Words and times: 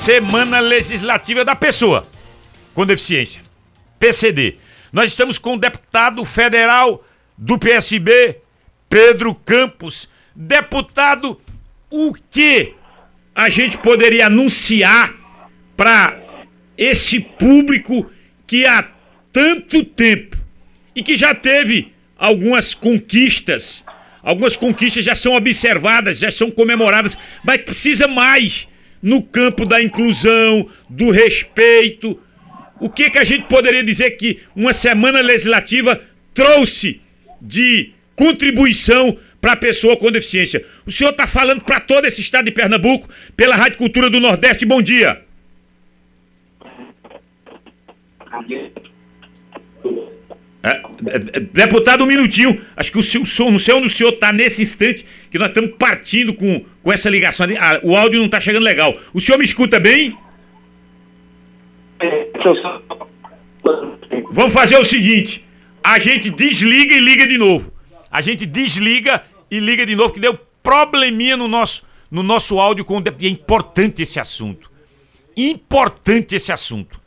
Semana 0.00 0.60
Legislativa 0.60 1.44
da 1.44 1.54
Pessoa 1.54 2.06
com 2.72 2.86
Deficiência, 2.86 3.42
PCD. 3.98 4.54
Nós 4.90 5.10
estamos 5.10 5.38
com 5.38 5.56
o 5.56 5.58
deputado 5.58 6.24
federal 6.24 7.06
do 7.36 7.58
PSB, 7.58 8.38
Pedro 8.88 9.34
Campos. 9.34 10.08
Deputado, 10.34 11.38
o 11.90 12.14
que 12.30 12.72
a 13.34 13.50
gente 13.50 13.76
poderia 13.76 14.28
anunciar 14.28 15.12
para 15.76 16.18
esse 16.78 17.20
público 17.20 18.10
que 18.46 18.64
há 18.64 18.88
tanto 19.30 19.84
tempo 19.84 20.34
e 20.96 21.02
que 21.02 21.14
já 21.14 21.34
teve 21.34 21.92
algumas 22.16 22.72
conquistas, 22.72 23.84
algumas 24.22 24.56
conquistas 24.56 25.04
já 25.04 25.14
são 25.14 25.34
observadas, 25.34 26.20
já 26.20 26.30
são 26.30 26.50
comemoradas, 26.50 27.18
mas 27.44 27.60
precisa 27.60 28.08
mais 28.08 28.66
no 29.02 29.22
campo 29.22 29.64
da 29.64 29.82
inclusão, 29.82 30.68
do 30.88 31.10
respeito. 31.10 32.20
O 32.78 32.88
que, 32.88 33.10
que 33.10 33.18
a 33.18 33.24
gente 33.24 33.44
poderia 33.44 33.82
dizer 33.82 34.10
que 34.12 34.40
uma 34.54 34.72
semana 34.72 35.20
legislativa 35.20 36.00
trouxe 36.32 37.00
de 37.40 37.92
contribuição 38.14 39.18
para 39.40 39.52
a 39.52 39.56
pessoa 39.56 39.96
com 39.96 40.10
deficiência? 40.10 40.64
O 40.86 40.90
senhor 40.90 41.10
está 41.10 41.26
falando 41.26 41.62
para 41.64 41.80
todo 41.80 42.06
esse 42.06 42.20
estado 42.20 42.46
de 42.46 42.52
Pernambuco, 42.52 43.08
pela 43.36 43.56
Rádio 43.56 43.78
Cultura 43.78 44.08
do 44.08 44.20
Nordeste. 44.20 44.64
Bom 44.64 44.82
dia. 44.82 45.22
É, 48.32 48.54
é, 48.54 48.66
é, 48.66 48.99
deputado, 51.52 52.04
um 52.04 52.06
minutinho. 52.06 52.60
Acho 52.76 52.92
que 52.92 52.98
o 52.98 53.02
seu 53.02 53.24
som, 53.24 53.50
não 53.50 53.58
sei 53.58 53.74
onde 53.74 53.86
o 53.86 53.90
senhor 53.90 54.12
está 54.12 54.32
nesse 54.32 54.62
instante, 54.62 55.06
que 55.30 55.38
nós 55.38 55.48
estamos 55.48 55.72
partindo 55.78 56.34
com, 56.34 56.64
com 56.82 56.92
essa 56.92 57.08
ligação. 57.08 57.46
Ah, 57.58 57.80
o 57.82 57.96
áudio 57.96 58.18
não 58.18 58.26
está 58.26 58.40
chegando 58.40 58.64
legal. 58.64 58.98
O 59.14 59.20
senhor 59.20 59.38
me 59.38 59.44
escuta 59.44 59.80
bem? 59.80 60.16
Vamos 64.30 64.52
fazer 64.52 64.76
o 64.76 64.84
seguinte: 64.84 65.44
a 65.82 65.98
gente 65.98 66.30
desliga 66.30 66.94
e 66.94 67.00
liga 67.00 67.26
de 67.26 67.38
novo. 67.38 67.72
A 68.10 68.20
gente 68.20 68.44
desliga 68.44 69.22
e 69.50 69.58
liga 69.58 69.86
de 69.86 69.94
novo, 69.96 70.12
que 70.12 70.20
deu 70.20 70.38
probleminha 70.62 71.36
no 71.36 71.48
nosso, 71.48 71.84
no 72.10 72.22
nosso 72.22 72.60
áudio. 72.60 72.84
Com... 72.84 73.02
E 73.18 73.26
é 73.26 73.30
importante 73.30 74.02
esse 74.02 74.20
assunto. 74.20 74.70
Importante 75.36 76.34
esse 76.34 76.52
assunto. 76.52 77.00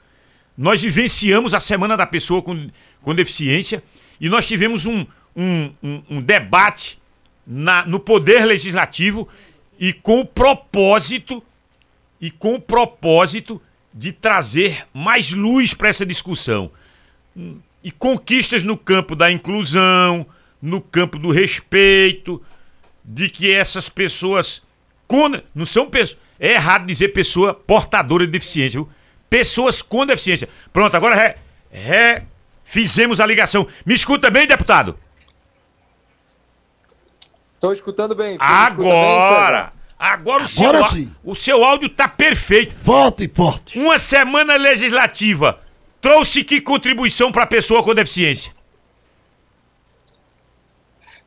Nós 0.58 0.82
vivenciamos 0.82 1.54
a 1.54 1.60
Semana 1.60 1.98
da 1.98 2.06
Pessoa 2.06 2.42
com 2.42 2.70
com 3.04 3.14
deficiência 3.14 3.84
e 4.20 4.30
nós 4.30 4.48
tivemos 4.48 4.86
um, 4.86 5.06
um, 5.36 5.72
um, 5.84 6.04
um 6.10 6.22
debate 6.22 6.98
na, 7.46 7.86
no 7.86 8.00
Poder 8.00 8.46
Legislativo 8.46 9.28
e 9.80 9.92
com 9.94 10.22
o 10.22 10.26
propósito 10.26 11.44
e 12.20 12.32
com 12.32 12.56
o 12.56 12.62
propósito 12.62 13.62
de 13.94 14.12
trazer 14.12 14.88
mais 14.94 15.32
luz 15.32 15.74
para 15.74 15.90
essa 15.90 16.06
discussão. 16.06 16.72
E 17.84 17.92
conquistas 17.92 18.64
no 18.64 18.78
campo 18.78 19.16
da 19.16 19.30
inclusão, 19.30 20.26
no 20.62 20.80
campo 20.80 21.20
do 21.20 21.32
respeito, 21.32 22.42
de 23.04 23.28
que 23.30 23.52
essas 23.52 23.90
pessoas. 23.90 24.64
Não 25.54 25.66
são 25.66 25.90
pessoas. 25.90 26.18
É 26.40 26.54
errado 26.54 26.88
dizer 26.88 27.10
pessoa 27.10 27.54
portadora 27.54 28.26
de 28.26 28.32
deficiência, 28.32 28.80
viu? 28.80 28.90
Pessoas 29.30 29.82
com 29.82 30.06
deficiência. 30.06 30.50
Pronto, 30.72 30.96
agora 30.96 31.16
re, 31.16 31.36
re, 31.70 32.24
Fizemos 32.74 33.20
a 33.20 33.26
ligação. 33.28 33.68
Me 33.86 33.94
escuta 33.94 34.32
bem, 34.32 34.48
deputado? 34.48 34.98
Estou 37.54 37.72
escutando 37.72 38.16
bem. 38.16 38.36
Agora! 38.40 39.62
Bem, 39.62 39.72
agora 40.00 40.44
o 40.46 40.48
seu, 40.48 40.70
agora 40.70 40.90
sim. 40.90 41.16
o 41.24 41.36
seu 41.36 41.64
áudio 41.64 41.88
tá 41.88 42.08
perfeito. 42.08 42.74
Volte, 42.84 43.28
porte. 43.28 43.78
Uma 43.78 44.00
semana 44.00 44.56
legislativa 44.56 45.62
trouxe 46.02 46.44
que 46.44 46.60
contribuição 46.60 47.32
para 47.32 47.44
a 47.44 47.48
pessoa 47.48 47.84
com 47.84 47.94
deficiência? 47.94 48.52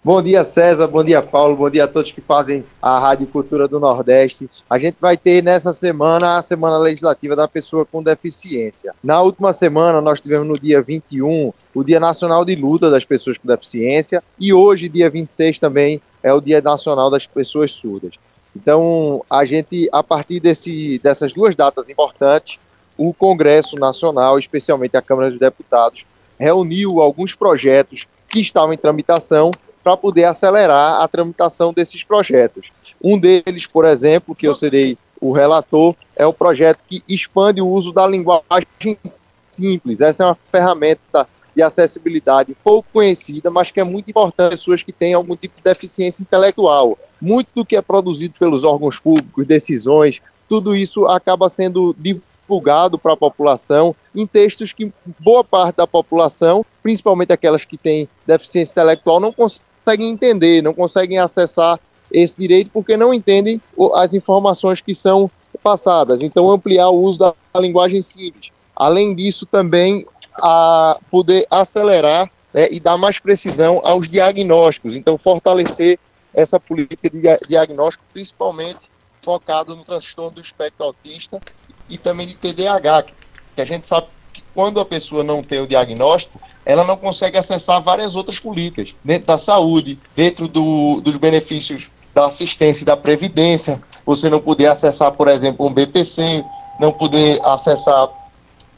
Bom 0.06 0.22
dia, 0.22 0.44
César. 0.44 0.86
Bom 0.86 1.02
dia, 1.02 1.20
Paulo. 1.20 1.56
Bom 1.56 1.68
dia 1.68 1.82
a 1.82 1.88
todos 1.88 2.12
que 2.12 2.20
fazem 2.20 2.64
a 2.80 2.96
Rádio 2.96 3.26
Cultura 3.26 3.66
do 3.66 3.80
Nordeste. 3.80 4.48
A 4.70 4.78
gente 4.78 4.98
vai 5.00 5.16
ter 5.16 5.42
nessa 5.42 5.72
semana 5.72 6.38
a 6.38 6.42
Semana 6.42 6.78
Legislativa 6.78 7.34
da 7.34 7.48
Pessoa 7.48 7.84
com 7.84 8.00
Deficiência. 8.00 8.94
Na 9.02 9.20
última 9.20 9.52
semana, 9.52 10.00
nós 10.00 10.20
tivemos 10.20 10.46
no 10.46 10.54
dia 10.54 10.80
21 10.80 11.52
o 11.74 11.82
Dia 11.82 11.98
Nacional 11.98 12.44
de 12.44 12.54
Luta 12.54 12.88
das 12.88 13.04
Pessoas 13.04 13.36
com 13.36 13.48
Deficiência 13.48 14.22
e 14.38 14.54
hoje, 14.54 14.88
dia 14.88 15.10
26, 15.10 15.58
também 15.58 16.00
é 16.22 16.32
o 16.32 16.40
Dia 16.40 16.60
Nacional 16.60 17.10
das 17.10 17.26
Pessoas 17.26 17.72
Surdas. 17.72 18.14
Então, 18.54 19.24
a 19.28 19.44
gente, 19.44 19.88
a 19.90 20.04
partir 20.04 20.38
desse, 20.38 21.00
dessas 21.02 21.32
duas 21.32 21.56
datas 21.56 21.88
importantes, 21.88 22.60
o 22.96 23.12
Congresso 23.12 23.74
Nacional, 23.74 24.38
especialmente 24.38 24.96
a 24.96 25.02
Câmara 25.02 25.30
dos 25.30 25.40
Deputados, 25.40 26.06
reuniu 26.38 27.00
alguns 27.00 27.34
projetos 27.34 28.06
que 28.28 28.38
estavam 28.38 28.72
em 28.72 28.78
tramitação 28.78 29.50
para 29.86 29.96
poder 29.96 30.24
acelerar 30.24 31.00
a 31.00 31.06
tramitação 31.06 31.72
desses 31.72 32.02
projetos. 32.02 32.72
Um 33.00 33.16
deles, 33.16 33.68
por 33.68 33.84
exemplo, 33.84 34.34
que 34.34 34.48
eu 34.48 34.52
serei 34.52 34.98
o 35.20 35.30
relator, 35.30 35.94
é 36.16 36.26
o 36.26 36.32
projeto 36.32 36.82
que 36.88 37.04
expande 37.08 37.60
o 37.60 37.68
uso 37.68 37.92
da 37.92 38.04
linguagem 38.04 38.98
simples. 39.48 40.00
Essa 40.00 40.24
é 40.24 40.26
uma 40.26 40.38
ferramenta 40.50 41.28
de 41.54 41.62
acessibilidade 41.62 42.52
pouco 42.64 42.88
conhecida, 42.92 43.48
mas 43.48 43.70
que 43.70 43.78
é 43.78 43.84
muito 43.84 44.10
importante 44.10 44.34
para 44.34 44.48
pessoas 44.50 44.82
que 44.82 44.90
têm 44.90 45.14
algum 45.14 45.36
tipo 45.36 45.56
de 45.56 45.62
deficiência 45.62 46.20
intelectual. 46.20 46.98
Muito 47.20 47.50
do 47.54 47.64
que 47.64 47.76
é 47.76 47.80
produzido 47.80 48.34
pelos 48.40 48.64
órgãos 48.64 48.98
públicos, 48.98 49.46
decisões, 49.46 50.20
tudo 50.48 50.74
isso 50.74 51.06
acaba 51.06 51.48
sendo 51.48 51.94
divulgado 51.96 52.98
para 52.98 53.12
a 53.12 53.16
população 53.16 53.94
em 54.12 54.26
textos 54.26 54.72
que 54.72 54.92
boa 55.20 55.44
parte 55.44 55.76
da 55.76 55.86
população, 55.86 56.66
principalmente 56.82 57.32
aquelas 57.32 57.64
que 57.64 57.76
têm 57.76 58.08
deficiência 58.26 58.72
intelectual, 58.72 59.20
não 59.20 59.32
consegue 59.32 59.75
conseguem 59.86 60.10
entender, 60.10 60.62
não 60.62 60.74
conseguem 60.74 61.18
acessar 61.18 61.78
esse 62.10 62.36
direito 62.36 62.70
porque 62.72 62.96
não 62.96 63.14
entendem 63.14 63.60
as 63.94 64.14
informações 64.14 64.80
que 64.80 64.92
são 64.92 65.30
passadas. 65.62 66.22
Então, 66.22 66.50
ampliar 66.50 66.88
o 66.90 67.00
uso 67.00 67.18
da 67.20 67.34
linguagem 67.60 68.02
simples. 68.02 68.50
Além 68.74 69.14
disso, 69.14 69.46
também 69.46 70.04
a 70.34 70.98
poder 71.10 71.46
acelerar 71.48 72.30
né, 72.52 72.68
e 72.70 72.80
dar 72.80 72.96
mais 72.98 73.20
precisão 73.20 73.80
aos 73.84 74.08
diagnósticos. 74.08 74.96
Então, 74.96 75.16
fortalecer 75.16 75.98
essa 76.34 76.58
política 76.58 77.08
de 77.08 77.20
diagnóstico, 77.48 78.04
principalmente 78.12 78.90
focado 79.22 79.74
no 79.74 79.82
transtorno 79.82 80.32
do 80.32 80.40
espectro 80.40 80.84
autista 80.84 81.40
e 81.88 81.96
também 81.96 82.26
de 82.26 82.34
TDAH, 82.34 83.06
que 83.54 83.60
a 83.60 83.64
gente 83.64 83.86
sabe 83.86 84.08
que 84.32 84.42
quando 84.54 84.80
a 84.80 84.84
pessoa 84.84 85.24
não 85.24 85.42
tem 85.42 85.60
o 85.60 85.66
diagnóstico, 85.66 86.40
ela 86.66 86.82
não 86.82 86.96
consegue 86.96 87.38
acessar 87.38 87.80
várias 87.80 88.16
outras 88.16 88.40
políticas, 88.40 88.92
dentro 89.04 89.28
da 89.28 89.38
saúde, 89.38 89.96
dentro 90.16 90.48
do, 90.48 91.00
dos 91.00 91.16
benefícios 91.16 91.88
da 92.12 92.26
assistência 92.26 92.82
e 92.82 92.86
da 92.86 92.96
previdência, 92.96 93.80
você 94.04 94.28
não 94.28 94.40
poder 94.40 94.66
acessar, 94.66 95.12
por 95.12 95.28
exemplo, 95.28 95.64
um 95.64 95.72
BPC, 95.72 96.44
não 96.80 96.90
poder 96.90 97.40
acessar 97.44 98.08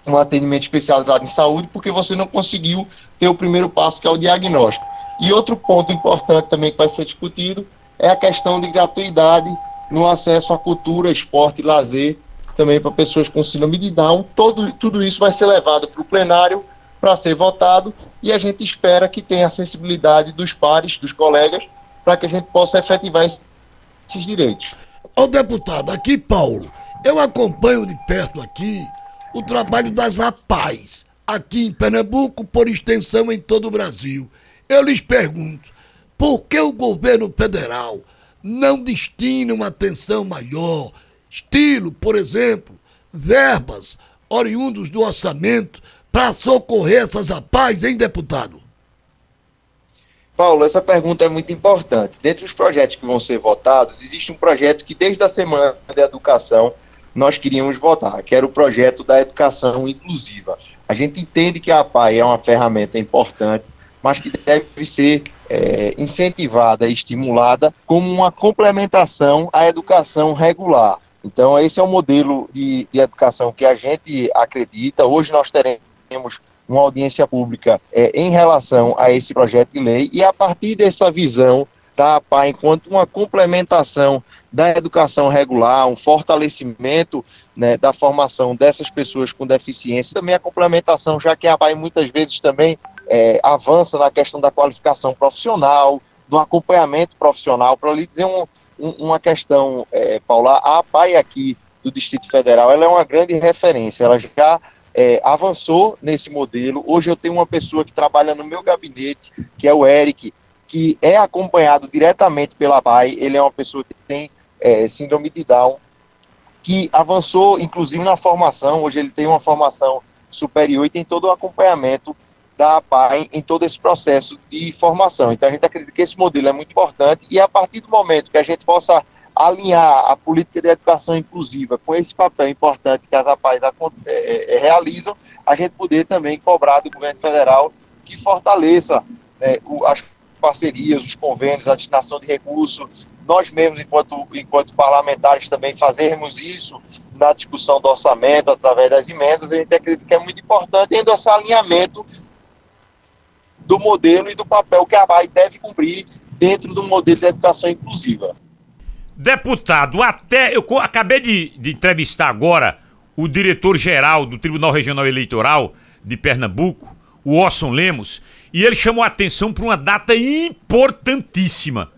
um 0.07 0.19
atendimento 0.19 0.63
especializado 0.63 1.25
em 1.25 1.29
saúde, 1.29 1.69
porque 1.73 1.91
você 1.91 2.15
não 2.15 2.27
conseguiu 2.27 2.87
ter 3.19 3.29
o 3.29 3.35
primeiro 3.35 3.71
passo, 3.71 4.01
que 4.01 4.07
é 4.07 4.11
o 4.11 4.19
diagnóstico. 4.19 4.85
E 5.21 5.33
outro 5.33 5.57
ponto 5.57 5.91
importante 5.91 6.47
também 6.47 6.71
que 6.71 6.79
vai 6.79 6.89
ser 6.89 7.07
discutido 7.07 7.67
é 7.99 8.11
a 8.11 8.17
questão 8.17 8.61
de 8.61 8.71
gratuidade 8.71 9.49
no 9.91 10.07
acesso 10.07 10.53
à 10.53 10.59
cultura, 10.59 11.11
esporte 11.11 11.63
e 11.63 11.65
lazer, 11.65 12.19
também 12.55 12.81
para 12.81 12.91
pessoas 12.91 13.29
com 13.29 13.43
síndrome 13.43 13.79
de 13.79 13.91
Down. 13.91 14.25
Todo, 14.35 14.73
tudo 14.73 15.03
isso 15.03 15.21
vai 15.21 15.33
ser 15.33 15.47
levado 15.47 15.89
para 15.89 16.03
o 16.03 16.05
plenário 16.05 16.65
para 17.01 17.17
ser 17.17 17.35
votado 17.35 17.95
e 18.23 18.33
a 18.33 18.39
gente 18.39 18.63
espera 18.65 19.09
que 19.09 19.23
tenha 19.23 19.47
a 19.47 19.51
sensibilidade 19.51 20.33
dos 20.33 20.53
pares, 20.53 20.99
dos 20.99 21.13
colegas, 21.13 21.65
para 22.05 22.17
que 22.17 22.27
a 22.27 22.29
gente 22.29 22.47
possa 22.47 22.79
efetivar 22.79 23.25
esses 23.25 24.25
direitos. 24.25 24.75
Ô 25.15 25.27
deputado, 25.27 25.91
aqui 25.91 26.17
Paulo, 26.17 26.71
eu 27.05 27.19
acompanho 27.19 27.87
de 27.87 27.97
perto 28.07 28.41
aqui 28.41 28.85
o 29.35 29.43
trabalho 29.43 29.91
das 29.91 30.19
APAES, 30.19 31.07
aqui 31.27 31.67
em 31.67 31.73
Pernambuco, 31.73 32.45
por 32.45 32.69
extensão 32.69 33.31
em 33.31 33.39
todo 33.39 33.69
o 33.69 33.71
Brasil. 33.71 34.31
Eu 34.69 34.83
lhes 34.83 35.01
pergunto, 35.01 35.71
por 36.17 36.41
que 36.43 36.59
o 36.59 36.73
governo 36.73 37.33
federal 37.37 38.01
não 38.43 38.83
destina 38.83 39.53
uma 39.53 39.69
atenção 39.69 40.25
maior, 40.25 40.93
estilo, 41.31 41.93
por 41.93 42.17
exemplo, 42.17 42.79
verbas 43.13 43.99
oriundos 44.29 44.91
do 44.91 45.03
orçamento 45.03 45.83
para 46.11 46.33
socorrer 46.33 47.03
essas 47.03 47.29
rapazes, 47.29 47.85
hein, 47.85 47.97
deputado? 47.97 48.61
Paulo, 50.37 50.65
essa 50.65 50.81
pergunta 50.81 51.25
é 51.25 51.29
muito 51.29 51.53
importante. 51.53 52.19
Dentre 52.23 52.45
os 52.45 52.53
projetos 52.53 52.97
que 52.97 53.05
vão 53.05 53.19
ser 53.19 53.39
votados, 53.39 54.01
existe 54.03 54.31
um 54.31 54.37
projeto 54.37 54.85
que 54.85 54.95
desde 54.95 55.23
a 55.25 55.29
Semana 55.29 55.77
da 55.95 56.03
Educação 56.03 56.73
nós 57.13 57.37
queríamos 57.37 57.77
votar, 57.77 58.23
que 58.23 58.35
era 58.35 58.47
o 58.47 58.49
projeto 58.49 59.03
da 59.03 59.21
educação 59.21 59.89
inclusiva. 59.89 60.57
A 60.89 60.95
gente 60.95 61.21
entende 61.21 61.59
que 61.59 61.73
a 61.73 61.81
APAI 61.81 62.21
é 62.21 62.25
uma 62.25 62.39
ferramenta 62.39 62.99
importante, 62.99 63.65
mas 64.01 64.21
que 64.21 64.31
deve 64.31 64.85
ser 64.85 65.25
é, 65.51 65.95
incentivada 65.99 66.87
e 66.89 66.93
estimulada 66.93 67.75
como 67.85 68.09
uma 68.09 68.31
complementação 68.31 69.49
à 69.53 69.67
educação 69.67 70.33
regular. 70.33 70.99
Então, 71.25 71.59
esse 71.59 71.81
é 71.81 71.83
o 71.83 71.89
modelo 71.89 72.49
de, 72.53 72.87
de 72.93 73.01
educação 73.01 73.53
que 73.53 73.65
a 73.65 73.75
gente 73.75 74.31
acredita. 74.35 75.05
Hoje 75.05 75.33
nós 75.33 75.51
teremos 75.51 75.88
uma 76.69 76.81
audiência 76.81 77.27
pública 77.27 77.81
é, 77.93 78.11
em 78.15 78.31
relação 78.31 78.95
a 78.99 79.11
esse 79.11 79.33
projeto 79.33 79.71
de 79.73 79.81
lei 79.81 80.11
e 80.13 80.23
a 80.23 80.33
partir 80.33 80.77
dessa 80.77 81.11
visão 81.11 81.67
da 81.97 82.17
APA 82.17 82.47
enquanto 82.47 82.87
uma 82.87 83.05
complementação 83.05 84.23
da 84.53 84.71
educação 84.71 85.29
regular, 85.29 85.89
um 85.89 85.97
fortalecimento 85.97 87.25
né, 87.57 87.77
da 87.77 87.93
formação 87.93 88.55
dessas 88.55 88.89
pessoas 88.89 89.33
com 89.33 89.45
deficiência, 89.45 90.15
também 90.15 90.35
a 90.35 90.39
complementação, 90.39 91.19
já 91.19 91.35
que 91.35 91.49
a 91.49 91.55
APA 91.55 91.75
muitas 91.75 92.09
vezes 92.11 92.39
também 92.39 92.79
é, 93.09 93.41
avança 93.43 93.99
na 93.99 94.13
questão 94.13 94.41
da 94.41 94.51
qualificação 94.51 95.13
profissional, 95.13 96.01
do 96.29 96.39
acompanhamento 96.39 97.17
profissional. 97.17 97.77
Para 97.77 97.93
lhe 97.93 98.07
dizer 98.07 98.27
um, 98.27 98.47
um, 98.79 98.91
uma 99.07 99.19
questão, 99.19 99.85
é, 99.91 100.21
Paula, 100.21 100.61
a 100.63 100.79
APAI 100.79 101.17
aqui 101.17 101.57
do 101.83 101.91
Distrito 101.91 102.31
Federal, 102.31 102.71
ela 102.71 102.85
é 102.85 102.89
uma 102.89 103.05
grande 103.05 103.35
referência, 103.35 104.05
ela 104.05 104.19
já 104.19 104.61
é, 105.01 105.21
avançou 105.23 105.97
nesse 106.03 106.29
modelo. 106.29 106.83
Hoje 106.85 107.09
eu 107.09 107.15
tenho 107.15 107.35
uma 107.35 107.47
pessoa 107.47 107.85
que 107.85 107.93
trabalha 107.93 108.35
no 108.35 108.43
meu 108.43 108.65
gabinete, 108.65 109.33
que 109.57 109.69
é 109.69 109.73
o 109.73 109.87
Eric, 109.87 110.35
que 110.67 110.99
é 111.01 111.17
acompanhado 111.17 111.89
diretamente 111.89 112.57
pela 112.57 112.79
APAI, 112.79 113.17
ele 113.17 113.37
é 113.37 113.41
uma 113.41 113.53
pessoa 113.53 113.85
que 113.85 113.95
tem 114.09 114.29
é, 114.61 114.89
síndrome 114.89 115.31
de 115.31 115.45
Down, 115.45 115.77
que 116.65 116.91
avançou 116.93 117.61
inclusive 117.61 118.03
na 118.03 118.17
formação, 118.17 118.83
hoje 118.83 118.99
ele 118.99 119.11
tem 119.11 119.29
uma 119.29 119.39
formação 119.39 120.03
superior 120.29 120.85
e 120.85 120.91
tem 120.91 121.05
todo 121.05 121.29
o 121.29 121.31
acompanhamento 121.31 122.15
da 122.57 122.79
APAI 122.79 123.29
em 123.33 123.41
todo 123.41 123.65
esse 123.65 123.79
processo 123.79 124.37
de 124.51 124.73
formação. 124.73 125.33
Então 125.33 125.49
a 125.49 125.53
gente 125.53 125.65
acredita 125.65 125.93
que 125.93 126.03
esse 126.03 126.19
modelo 126.19 126.49
é 126.49 126.53
muito 126.53 126.73
importante 126.73 127.25
e 127.31 127.39
a 127.39 127.47
partir 127.47 127.83
do 127.83 127.89
momento 127.89 128.33
que 128.33 128.39
a 128.39 128.43
gente 128.43 128.67
possa 128.67 129.05
alinhar 129.39 130.11
a 130.11 130.17
política 130.17 130.61
de 130.61 130.69
educação 130.69 131.17
inclusiva 131.17 131.79
com 131.79 131.95
esse 131.95 132.13
papel 132.13 132.49
importante 132.49 133.09
que 133.09 133.15
as 133.15 133.27
APAIs 133.27 133.63
é, 133.63 133.71
é, 134.07 134.57
é, 134.57 134.59
realizam, 134.59 135.17
a 135.47 135.55
gente 135.55 135.71
poder 135.73 136.05
também 136.05 136.41
cobrar 136.41 136.81
do 136.81 136.91
governo 136.91 137.21
federal 137.21 137.73
que 138.05 138.21
fortaleça 138.21 139.05
né, 139.41 139.59
as 139.87 140.03
parcerias, 140.41 141.05
os 141.05 141.15
convênios, 141.15 141.69
a 141.69 141.77
destinação 141.77 142.19
de 142.19 142.27
recursos, 142.27 143.09
nós 143.25 143.51
mesmos, 143.51 143.79
enquanto, 143.79 144.27
enquanto 144.35 144.75
parlamentares, 144.75 145.49
também 145.49 145.77
fazermos 145.77 146.41
isso 146.41 146.83
na 147.13 147.33
discussão 147.33 147.81
do 147.81 147.89
orçamento, 147.89 148.51
através 148.51 148.91
das 148.91 149.09
emendas, 149.09 149.53
a 149.53 149.57
gente 149.57 149.73
acredita 149.73 150.05
que 150.05 150.15
é 150.15 150.19
muito 150.19 150.41
importante, 150.41 150.89
tendo 150.89 151.13
esse 151.13 151.29
alinhamento 151.29 152.05
do 153.59 153.79
modelo 153.79 154.31
e 154.31 154.35
do 154.35 154.47
papel 154.47 154.85
que 154.87 154.97
a 154.97 155.07
BAE 155.07 155.29
deve 155.29 155.59
cumprir 155.59 156.07
dentro 156.33 156.73
do 156.73 156.83
modelo 156.83 157.21
de 157.21 157.27
educação 157.27 157.69
inclusiva. 157.69 158.35
Deputado, 159.21 160.01
até 160.01 160.57
eu 160.57 160.65
acabei 160.79 161.19
de, 161.19 161.49
de 161.59 161.73
entrevistar 161.73 162.29
agora 162.29 162.79
o 163.17 163.27
diretor-geral 163.27 164.25
do 164.25 164.39
Tribunal 164.39 164.71
Regional 164.71 165.05
Eleitoral 165.05 165.75
de 166.05 166.17
Pernambuco, 166.17 166.97
o 167.25 167.37
Orson 167.37 167.71
Lemos, 167.71 168.23
e 168.55 168.65
ele 168.65 168.77
chamou 168.77 169.03
a 169.03 169.09
atenção 169.09 169.53
para 169.53 169.65
uma 169.65 169.77
data 169.77 170.15
importantíssima. 170.15 171.91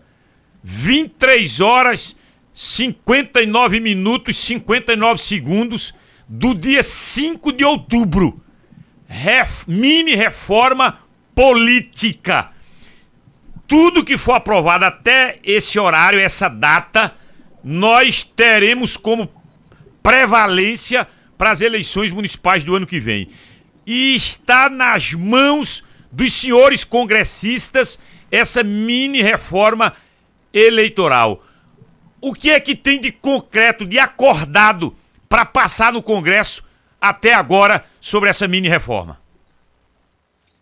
23 0.63 1.61
horas 1.61 2.15
59 2.55 3.79
minutos 3.79 4.37
59 4.37 5.21
segundos 5.21 5.93
do 6.27 6.55
dia 6.55 6.81
5 6.81 7.51
de 7.53 7.63
outubro. 7.63 8.41
Ref, 9.07 9.67
mini 9.67 10.15
reforma 10.15 10.97
política. 11.35 12.49
Tudo 13.71 14.03
que 14.03 14.17
for 14.17 14.33
aprovado 14.33 14.83
até 14.83 15.39
esse 15.45 15.79
horário, 15.79 16.19
essa 16.19 16.49
data, 16.49 17.15
nós 17.63 18.21
teremos 18.21 18.97
como 18.97 19.31
prevalência 20.03 21.07
para 21.37 21.51
as 21.51 21.61
eleições 21.61 22.11
municipais 22.11 22.65
do 22.65 22.75
ano 22.75 22.85
que 22.85 22.99
vem. 22.99 23.29
E 23.87 24.13
está 24.13 24.69
nas 24.69 25.13
mãos 25.13 25.85
dos 26.11 26.33
senhores 26.33 26.83
congressistas 26.83 27.97
essa 28.29 28.61
mini 28.61 29.21
reforma 29.21 29.93
eleitoral. 30.53 31.41
O 32.19 32.33
que 32.33 32.49
é 32.49 32.59
que 32.59 32.75
tem 32.75 32.99
de 32.99 33.09
concreto, 33.09 33.85
de 33.85 33.97
acordado 33.97 34.93
para 35.29 35.45
passar 35.45 35.93
no 35.93 36.03
Congresso 36.03 36.61
até 36.99 37.33
agora 37.33 37.85
sobre 38.01 38.29
essa 38.29 38.49
mini 38.49 38.67
reforma? 38.67 39.20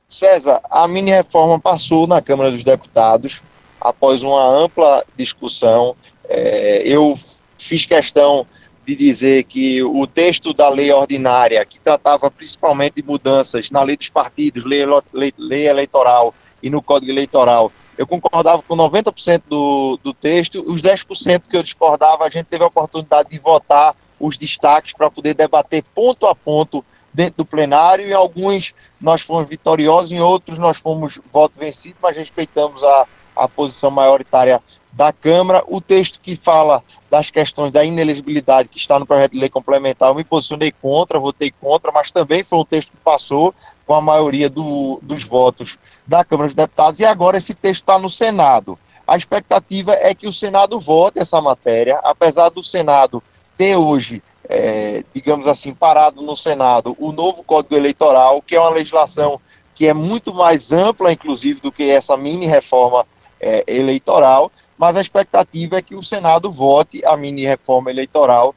César, 0.09 0.59
a 0.71 0.87
mini 0.87 1.11
reforma 1.11 1.59
passou 1.59 2.07
na 2.07 2.19
Câmara 2.19 2.49
dos 2.49 2.63
Deputados 2.63 3.43
após 3.79 4.23
uma 4.23 4.43
ampla 4.43 5.05
discussão. 5.15 5.95
É, 6.27 6.81
eu 6.83 7.17
fiz 7.59 7.85
questão 7.85 8.47
de 8.87 8.95
dizer 8.95 9.43
que 9.43 9.83
o 9.83 10.07
texto 10.07 10.51
da 10.51 10.67
lei 10.67 10.91
ordinária, 10.91 11.63
que 11.63 11.79
tratava 11.79 12.31
principalmente 12.31 12.95
de 12.95 13.03
mudanças 13.03 13.69
na 13.69 13.83
lei 13.83 13.95
dos 13.95 14.09
partidos, 14.09 14.65
lei, 14.65 14.83
lei, 15.13 15.31
lei 15.37 15.67
eleitoral 15.67 16.33
e 16.63 16.71
no 16.71 16.81
Código 16.81 17.11
Eleitoral, 17.11 17.71
eu 17.95 18.07
concordava 18.07 18.63
com 18.63 18.75
90% 18.75 19.43
do, 19.47 19.99
do 20.03 20.11
texto, 20.11 20.63
os 20.65 20.81
10% 20.81 21.47
que 21.47 21.55
eu 21.55 21.61
discordava, 21.61 22.25
a 22.25 22.29
gente 22.29 22.45
teve 22.45 22.63
a 22.63 22.67
oportunidade 22.67 23.29
de 23.29 23.37
votar 23.37 23.95
os 24.19 24.37
destaques 24.37 24.93
para 24.93 25.11
poder 25.11 25.35
debater 25.35 25.83
ponto 25.93 26.25
a 26.25 26.33
ponto 26.33 26.83
dentro 27.19 27.39
do 27.39 27.45
plenário, 27.45 28.07
e 28.07 28.13
alguns 28.13 28.73
nós 29.01 29.21
fomos 29.21 29.49
vitoriosos, 29.49 30.13
em 30.13 30.21
outros 30.21 30.57
nós 30.57 30.77
fomos 30.77 31.19
voto 31.33 31.51
vencido, 31.59 31.97
mas 32.01 32.15
respeitamos 32.15 32.81
a, 32.81 33.05
a 33.35 33.45
posição 33.45 33.91
maioritária 33.91 34.63
da 34.93 35.11
Câmara. 35.11 35.61
O 35.67 35.81
texto 35.81 36.21
que 36.21 36.37
fala 36.37 36.81
das 37.11 37.29
questões 37.29 37.73
da 37.73 37.83
inelegibilidade 37.83 38.69
que 38.69 38.77
está 38.77 38.97
no 38.97 39.05
projeto 39.05 39.33
de 39.33 39.39
lei 39.39 39.49
complementar, 39.49 40.07
eu 40.07 40.15
me 40.15 40.23
posicionei 40.23 40.71
contra, 40.71 41.19
votei 41.19 41.51
contra, 41.51 41.91
mas 41.91 42.09
também 42.09 42.41
foi 42.41 42.59
um 42.59 42.63
texto 42.63 42.91
que 42.91 42.97
passou 43.03 43.53
com 43.85 43.93
a 43.93 43.99
maioria 43.99 44.49
do, 44.49 44.97
dos 45.01 45.25
votos 45.25 45.77
da 46.07 46.23
Câmara 46.23 46.47
dos 46.47 46.55
Deputados, 46.55 47.01
e 47.01 47.05
agora 47.05 47.37
esse 47.37 47.53
texto 47.53 47.81
está 47.81 47.99
no 47.99 48.09
Senado. 48.09 48.79
A 49.05 49.17
expectativa 49.17 49.91
é 49.91 50.15
que 50.15 50.25
o 50.25 50.31
Senado 50.31 50.79
vote 50.79 51.19
essa 51.19 51.41
matéria, 51.41 51.99
apesar 52.01 52.47
do 52.47 52.63
Senado 52.63 53.21
ter 53.57 53.75
hoje 53.75 54.23
é, 54.49 55.03
digamos 55.13 55.47
assim, 55.47 55.73
parado 55.75 56.23
no 56.23 56.35
Senado 56.35 56.97
o 56.99 57.11
novo 57.11 57.43
Código 57.43 57.75
Eleitoral, 57.75 58.41
que 58.41 58.55
é 58.55 58.59
uma 58.59 58.71
legislação 58.71 59.39
que 59.75 59.87
é 59.87 59.93
muito 59.93 60.33
mais 60.33 60.71
ampla, 60.71 61.13
inclusive, 61.13 61.61
do 61.61 61.71
que 61.71 61.89
essa 61.89 62.17
mini 62.17 62.47
reforma 62.47 63.05
é, 63.39 63.63
eleitoral, 63.67 64.51
mas 64.77 64.97
a 64.97 65.01
expectativa 65.01 65.77
é 65.77 65.81
que 65.81 65.95
o 65.95 66.03
Senado 66.03 66.51
vote 66.51 67.05
a 67.05 67.15
mini 67.15 67.45
reforma 67.45 67.89
eleitoral 67.89 68.53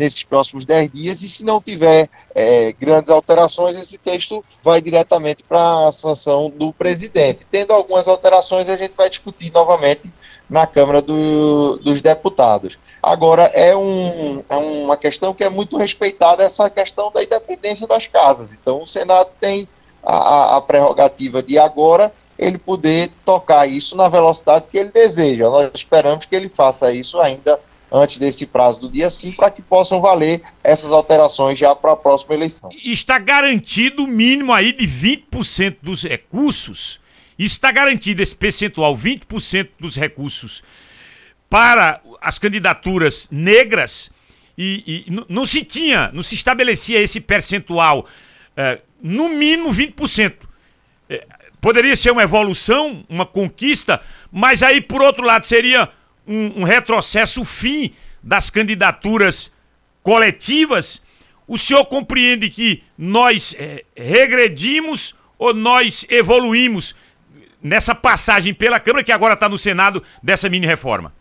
nesses 0.00 0.22
próximos 0.22 0.64
10 0.64 0.90
dias, 0.90 1.22
e 1.22 1.28
se 1.28 1.44
não 1.44 1.60
tiver 1.60 2.08
é, 2.34 2.72
grandes 2.72 3.10
alterações, 3.10 3.76
esse 3.76 3.98
texto 3.98 4.42
vai 4.62 4.80
diretamente 4.80 5.42
para 5.42 5.88
a 5.88 5.92
sanção 5.92 6.48
do 6.48 6.72
presidente. 6.72 7.46
Tendo 7.50 7.74
algumas 7.74 8.08
alterações, 8.08 8.66
a 8.70 8.76
gente 8.76 8.94
vai 8.96 9.10
discutir 9.10 9.52
novamente 9.52 10.10
na 10.48 10.66
Câmara 10.66 11.02
do, 11.02 11.78
dos 11.84 12.00
Deputados. 12.00 12.78
Agora, 13.02 13.42
é, 13.52 13.76
um, 13.76 14.42
é 14.48 14.56
uma 14.56 14.96
questão 14.96 15.34
que 15.34 15.44
é 15.44 15.50
muito 15.50 15.76
respeitada, 15.76 16.42
essa 16.42 16.70
questão 16.70 17.12
da 17.12 17.22
independência 17.22 17.86
das 17.86 18.06
casas. 18.06 18.54
Então, 18.54 18.82
o 18.82 18.86
Senado 18.86 19.28
tem 19.38 19.68
a, 20.02 20.56
a 20.56 20.60
prerrogativa 20.62 21.42
de 21.42 21.58
agora 21.58 22.10
ele 22.38 22.56
poder 22.56 23.10
tocar 23.22 23.68
isso 23.68 23.94
na 23.94 24.08
velocidade 24.08 24.64
que 24.70 24.78
ele 24.78 24.88
deseja. 24.88 25.50
Nós 25.50 25.70
esperamos 25.74 26.24
que 26.24 26.34
ele 26.34 26.48
faça 26.48 26.90
isso 26.90 27.20
ainda 27.20 27.60
antes 27.90 28.18
desse 28.18 28.46
prazo 28.46 28.80
do 28.80 28.88
dia 28.88 29.10
5, 29.10 29.36
para 29.36 29.50
que 29.50 29.62
possam 29.62 30.00
valer 30.00 30.42
essas 30.62 30.92
alterações 30.92 31.58
já 31.58 31.74
para 31.74 31.92
a 31.92 31.96
próxima 31.96 32.34
eleição. 32.34 32.70
Está 32.84 33.18
garantido 33.18 34.04
o 34.04 34.06
mínimo 34.06 34.52
aí 34.52 34.72
de 34.72 34.86
20% 34.86 35.76
dos 35.82 36.02
recursos. 36.04 37.00
Está 37.38 37.72
garantido 37.72 38.22
esse 38.22 38.36
percentual, 38.36 38.96
20% 38.96 39.70
dos 39.78 39.96
recursos 39.96 40.62
para 41.48 42.00
as 42.20 42.38
candidaturas 42.38 43.26
negras 43.30 44.10
e, 44.56 45.04
e 45.08 45.24
não 45.28 45.46
se 45.46 45.64
tinha, 45.64 46.10
não 46.12 46.22
se 46.22 46.34
estabelecia 46.34 47.00
esse 47.00 47.18
percentual, 47.18 48.06
é, 48.56 48.78
no 49.02 49.30
mínimo 49.30 49.70
20%. 49.70 50.34
É, 51.08 51.26
poderia 51.60 51.96
ser 51.96 52.10
uma 52.12 52.22
evolução, 52.22 53.04
uma 53.08 53.24
conquista, 53.24 54.00
mas 54.30 54.62
aí, 54.62 54.80
por 54.80 55.00
outro 55.00 55.24
lado, 55.24 55.46
seria 55.46 55.88
um, 56.30 56.60
um 56.60 56.64
retrocesso, 56.64 57.42
o 57.42 57.44
fim 57.44 57.92
das 58.22 58.48
candidaturas 58.48 59.52
coletivas, 60.00 61.02
o 61.46 61.58
senhor 61.58 61.84
compreende 61.86 62.48
que 62.48 62.84
nós 62.96 63.56
é, 63.58 63.84
regredimos 63.96 65.16
ou 65.36 65.52
nós 65.52 66.06
evoluímos 66.08 66.94
nessa 67.60 67.94
passagem 67.94 68.54
pela 68.54 68.78
Câmara, 68.78 69.02
que 69.02 69.10
agora 69.10 69.34
está 69.34 69.48
no 69.48 69.58
Senado, 69.58 70.02
dessa 70.22 70.48
mini-reforma? 70.48 71.12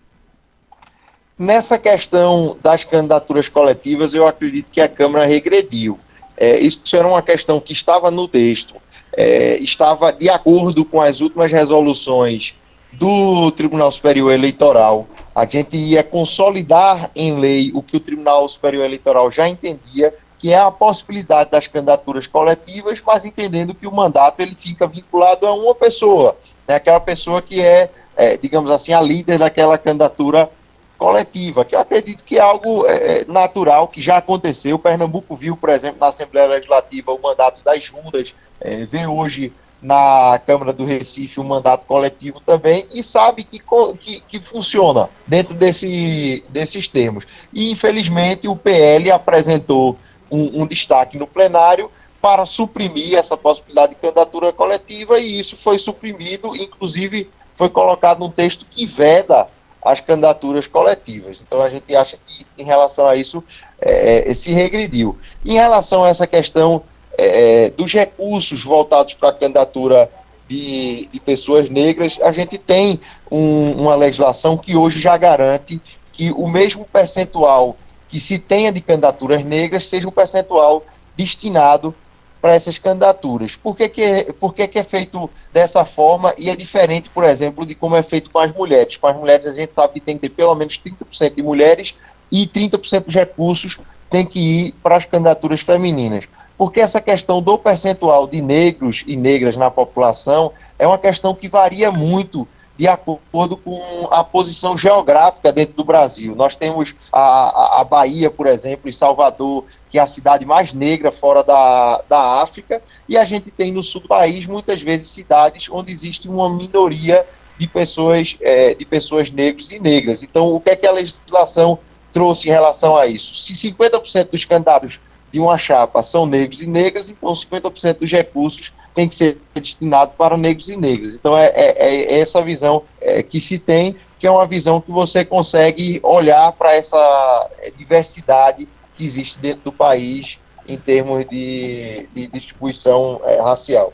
Nessa 1.37 1.77
questão 1.77 2.57
das 2.61 2.83
candidaturas 2.83 3.49
coletivas, 3.49 4.13
eu 4.13 4.27
acredito 4.27 4.69
que 4.71 4.79
a 4.79 4.87
Câmara 4.87 5.25
regrediu. 5.25 5.97
É, 6.37 6.59
isso 6.59 6.95
era 6.95 7.07
uma 7.07 7.21
questão 7.21 7.59
que 7.59 7.73
estava 7.73 8.11
no 8.11 8.27
texto, 8.27 8.75
é, 9.13 9.57
estava 9.57 10.11
de 10.13 10.29
acordo 10.29 10.85
com 10.85 11.01
as 11.01 11.19
últimas 11.19 11.51
resoluções 11.51 12.53
do 12.91 13.51
Tribunal 13.51 13.91
Superior 13.91 14.31
Eleitoral. 14.31 15.07
A 15.35 15.45
gente 15.45 15.77
ia 15.77 16.03
consolidar 16.03 17.11
em 17.15 17.39
lei 17.39 17.71
o 17.73 17.81
que 17.81 17.97
o 17.97 17.99
Tribunal 17.99 18.47
Superior 18.47 18.85
Eleitoral 18.85 19.29
já 19.29 19.47
entendia, 19.47 20.13
que 20.39 20.51
é 20.51 20.59
a 20.59 20.71
possibilidade 20.71 21.51
das 21.51 21.67
candidaturas 21.67 22.25
coletivas, 22.25 23.01
mas 23.05 23.25
entendendo 23.25 23.73
que 23.73 23.85
o 23.85 23.91
mandato 23.91 24.39
ele 24.39 24.55
fica 24.55 24.87
vinculado 24.87 25.45
a 25.45 25.53
uma 25.53 25.75
pessoa, 25.75 26.37
né, 26.67 26.75
aquela 26.75 26.99
pessoa 26.99 27.41
que 27.41 27.61
é, 27.61 27.89
é, 28.15 28.37
digamos 28.37 28.71
assim, 28.71 28.93
a 28.93 29.01
líder 29.01 29.37
daquela 29.37 29.77
candidatura 29.77 30.49
coletiva, 30.97 31.63
que 31.63 31.75
eu 31.75 31.79
acredito 31.79 32.25
que 32.25 32.37
é 32.37 32.41
algo 32.41 32.85
é, 32.85 33.21
é 33.21 33.25
natural, 33.25 33.87
que 33.87 34.01
já 34.01 34.17
aconteceu. 34.17 34.75
O 34.75 34.79
Pernambuco 34.79 35.35
viu, 35.35 35.55
por 35.55 35.69
exemplo, 35.69 35.99
na 35.99 36.07
Assembleia 36.07 36.47
Legislativa 36.47 37.13
o 37.13 37.21
mandato 37.21 37.63
das 37.63 37.83
juntas, 37.83 38.33
é, 38.59 38.85
vê 38.85 39.07
hoje 39.07 39.53
na 39.81 40.39
Câmara 40.45 40.73
do 40.73 40.83
Recife 40.85 41.39
um 41.39 41.43
mandato 41.43 41.85
coletivo 41.85 42.39
também 42.41 42.85
e 42.93 43.01
sabe 43.01 43.43
que, 43.43 43.61
que, 43.99 44.21
que 44.21 44.39
funciona 44.39 45.09
dentro 45.25 45.53
desse, 45.53 46.43
desses 46.49 46.87
termos. 46.87 47.25
E, 47.53 47.71
infelizmente, 47.71 48.47
o 48.47 48.55
PL 48.55 49.11
apresentou 49.11 49.97
um, 50.29 50.63
um 50.63 50.67
destaque 50.67 51.17
no 51.17 51.25
plenário 51.25 51.89
para 52.21 52.45
suprimir 52.45 53.17
essa 53.17 53.37
possibilidade 53.37 53.95
de 53.95 54.01
candidatura 54.01 54.51
coletiva 54.51 55.19
e 55.19 55.39
isso 55.39 55.55
foi 55.55 55.77
suprimido, 55.77 56.55
inclusive 56.55 57.29
foi 57.55 57.69
colocado 57.69 58.19
num 58.19 58.29
texto 58.29 58.65
que 58.69 58.85
veda 58.85 59.47
as 59.81 60.01
candidaturas 60.01 60.67
coletivas. 60.67 61.41
Então 61.41 61.61
a 61.61 61.69
gente 61.69 61.95
acha 61.95 62.17
que 62.25 62.45
em 62.57 62.65
relação 62.65 63.07
a 63.07 63.15
isso 63.15 63.41
é, 63.79 64.29
é 64.29 64.33
se 64.33 64.51
regrediu. 64.51 65.17
Em 65.45 65.53
relação 65.53 66.03
a 66.03 66.09
essa 66.09 66.27
questão 66.27 66.83
é, 67.19 67.65
é, 67.65 67.69
dos 67.71 67.91
recursos 67.91 68.63
voltados 68.63 69.13
para 69.13 69.29
a 69.29 69.33
candidatura 69.33 70.09
de, 70.47 71.09
de, 71.11 71.19
pessoas 71.19 71.69
negras, 71.69 72.17
a 72.21 72.31
gente 72.31 72.57
tem 72.57 72.99
um, 73.29 73.73
uma 73.73 73.95
legislação 73.95 74.57
que 74.57 74.75
hoje 74.75 74.99
já 75.01 75.15
garante 75.17 75.81
que 76.13 76.31
o 76.31 76.47
mesmo 76.47 76.85
percentual 76.85 77.75
que 78.07 78.19
se 78.19 78.39
tenha 78.39 78.71
de 78.71 78.81
candidaturas 78.81 79.43
negras 79.43 79.85
seja 79.85 80.07
um 80.07 80.11
percentual 80.11 80.83
destinado 81.15 81.93
para 82.41 82.55
essas 82.55 82.77
candidaturas. 82.77 83.57
Por 83.57 83.75
que, 83.75 83.89
que, 83.89 84.33
por 84.39 84.53
que, 84.53 84.65
que 84.67 84.79
é 84.79 84.83
feito 84.83 85.29
dessa 85.51 85.83
forma 85.83 86.33
e 86.37 86.49
é 86.49 86.55
diferente, 86.55 87.09
por 87.09 87.25
exemplo, 87.25 87.65
de 87.65 87.75
como 87.75 87.97
é 87.97 88.01
feito 88.01 88.31
com 88.31 88.39
as 88.39 88.51
mulheres? 88.53 88.95
Com 88.95 89.07
as 89.07 89.17
mulheres 89.17 89.45
a 89.45 89.51
gente 89.51 89.75
sabe 89.75 89.95
que 89.95 89.99
tem 89.99 90.15
que 90.15 90.21
ter 90.21 90.29
pelo 90.29 90.55
menos 90.55 90.79
30% 90.79 91.35
de 91.35 91.43
mulheres 91.43 91.93
e 92.31 92.47
30% 92.47 93.03
dos 93.05 93.13
recursos 93.13 93.77
tem 94.09 94.25
que 94.25 94.39
ir 94.39 94.71
para 94.81 94.95
as 94.95 95.05
candidaturas 95.05 95.59
femininas 95.59 96.27
porque 96.59 96.81
essa 96.81 96.99
questão 96.99 97.41
do 97.41 97.57
percentual 97.57 98.27
de 98.27 98.41
negros 98.41 99.05
e 99.07 99.15
negras 99.15 99.55
na 99.55 99.71
população 99.71 100.51
é 100.77 100.85
uma 100.85 100.97
questão 100.97 101.33
que 101.33 101.47
varia 101.47 101.89
muito 101.89 102.45
de 102.77 102.85
acordo 102.85 103.55
com 103.55 103.79
a 104.11 104.25
posição 104.25 104.77
geográfica 104.77 105.53
dentro 105.53 105.75
do 105.75 105.85
Brasil. 105.85 106.35
Nós 106.35 106.57
temos 106.57 106.93
a, 107.13 107.79
a 107.79 107.83
Bahia, 107.85 108.29
por 108.29 108.45
exemplo, 108.45 108.89
e 108.89 108.93
Salvador, 108.93 109.63
que 109.89 109.97
é 109.97 110.01
a 110.01 110.05
cidade 110.05 110.45
mais 110.45 110.73
negra 110.73 111.13
fora 111.13 111.45
da, 111.45 112.03
da 112.09 112.41
África, 112.41 112.81
e 113.07 113.17
a 113.17 113.23
gente 113.23 113.49
tem 113.49 113.71
no 113.71 113.81
sul 113.81 114.01
do 114.01 114.09
país 114.09 114.45
muitas 114.45 114.81
vezes 114.81 115.09
cidades 115.09 115.69
onde 115.71 115.93
existe 115.93 116.27
uma 116.27 116.49
minoria 116.49 117.25
de 117.57 117.67
pessoas, 117.67 118.35
é, 118.41 118.73
de 118.73 118.83
pessoas 118.85 119.31
negros 119.31 119.71
e 119.71 119.79
negras. 119.79 120.23
Então, 120.23 120.53
o 120.53 120.59
que 120.59 120.71
é 120.71 120.75
que 120.75 120.85
a 120.85 120.91
legislação 120.91 121.79
trouxe 122.11 122.49
em 122.49 122.51
relação 122.51 122.97
a 122.97 123.07
isso? 123.07 123.33
Se 123.33 123.53
50% 123.53 124.31
dos 124.31 124.43
candidatos 124.43 124.99
de 125.31 125.39
uma 125.39 125.57
chapa 125.57 126.01
são 126.01 126.25
negros 126.25 126.61
e 126.61 126.67
negras, 126.67 127.09
então 127.09 127.31
50% 127.31 127.99
dos 127.99 128.11
recursos 128.11 128.73
tem 128.93 129.07
que 129.07 129.15
ser 129.15 129.37
destinado 129.53 130.11
para 130.17 130.37
negros 130.37 130.69
e 130.69 130.75
negras. 130.75 131.15
Então 131.15 131.37
é, 131.37 131.47
é, 131.47 132.15
é 132.15 132.19
essa 132.19 132.41
visão 132.41 132.83
é, 132.99 133.21
que 133.21 133.39
se 133.39 133.59
tem, 133.59 133.95
que 134.19 134.27
é 134.27 134.31
uma 134.31 134.45
visão 134.45 134.81
que 134.81 134.91
você 134.91 135.23
consegue 135.23 135.99
olhar 136.03 136.51
para 136.53 136.75
essa 136.75 137.49
é, 137.59 137.71
diversidade 137.71 138.67
que 138.97 139.05
existe 139.05 139.39
dentro 139.39 139.61
do 139.65 139.71
país 139.71 140.39
em 140.67 140.77
termos 140.77 141.25
de, 141.27 142.07
de 142.13 142.27
distribuição 142.27 143.21
é, 143.23 143.41
racial. 143.41 143.93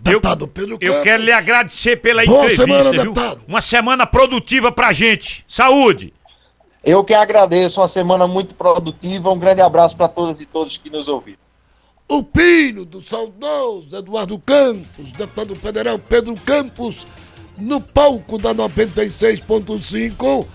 Deputado 0.00 0.46
Pedro 0.46 0.78
eu, 0.80 0.94
eu 0.94 1.02
quero 1.02 1.22
lhe 1.22 1.32
agradecer 1.32 1.96
pela 1.96 2.24
Boa 2.24 2.44
entrevista. 2.44 2.66
Semana, 2.66 2.90
deputado. 2.90 3.40
Uma 3.46 3.60
semana 3.60 4.06
produtiva 4.06 4.70
pra 4.70 4.92
gente. 4.92 5.44
Saúde! 5.48 6.12
Eu 6.82 7.04
que 7.04 7.14
agradeço, 7.14 7.80
uma 7.80 7.88
semana 7.88 8.26
muito 8.26 8.54
produtiva. 8.54 9.30
Um 9.30 9.38
grande 9.38 9.60
abraço 9.60 9.96
para 9.96 10.08
todas 10.08 10.40
e 10.40 10.46
todos 10.46 10.76
que 10.76 10.88
nos 10.90 11.08
ouviram. 11.08 11.38
O 12.08 12.22
pino 12.22 12.86
do 12.86 13.02
saudoso 13.02 13.94
Eduardo 13.94 14.38
Campos, 14.38 15.12
deputado 15.12 15.54
federal 15.54 15.98
Pedro 15.98 16.34
Campos, 16.40 17.06
no 17.58 17.80
palco 17.80 18.38
da 18.38 18.54
96.5, 18.54 20.46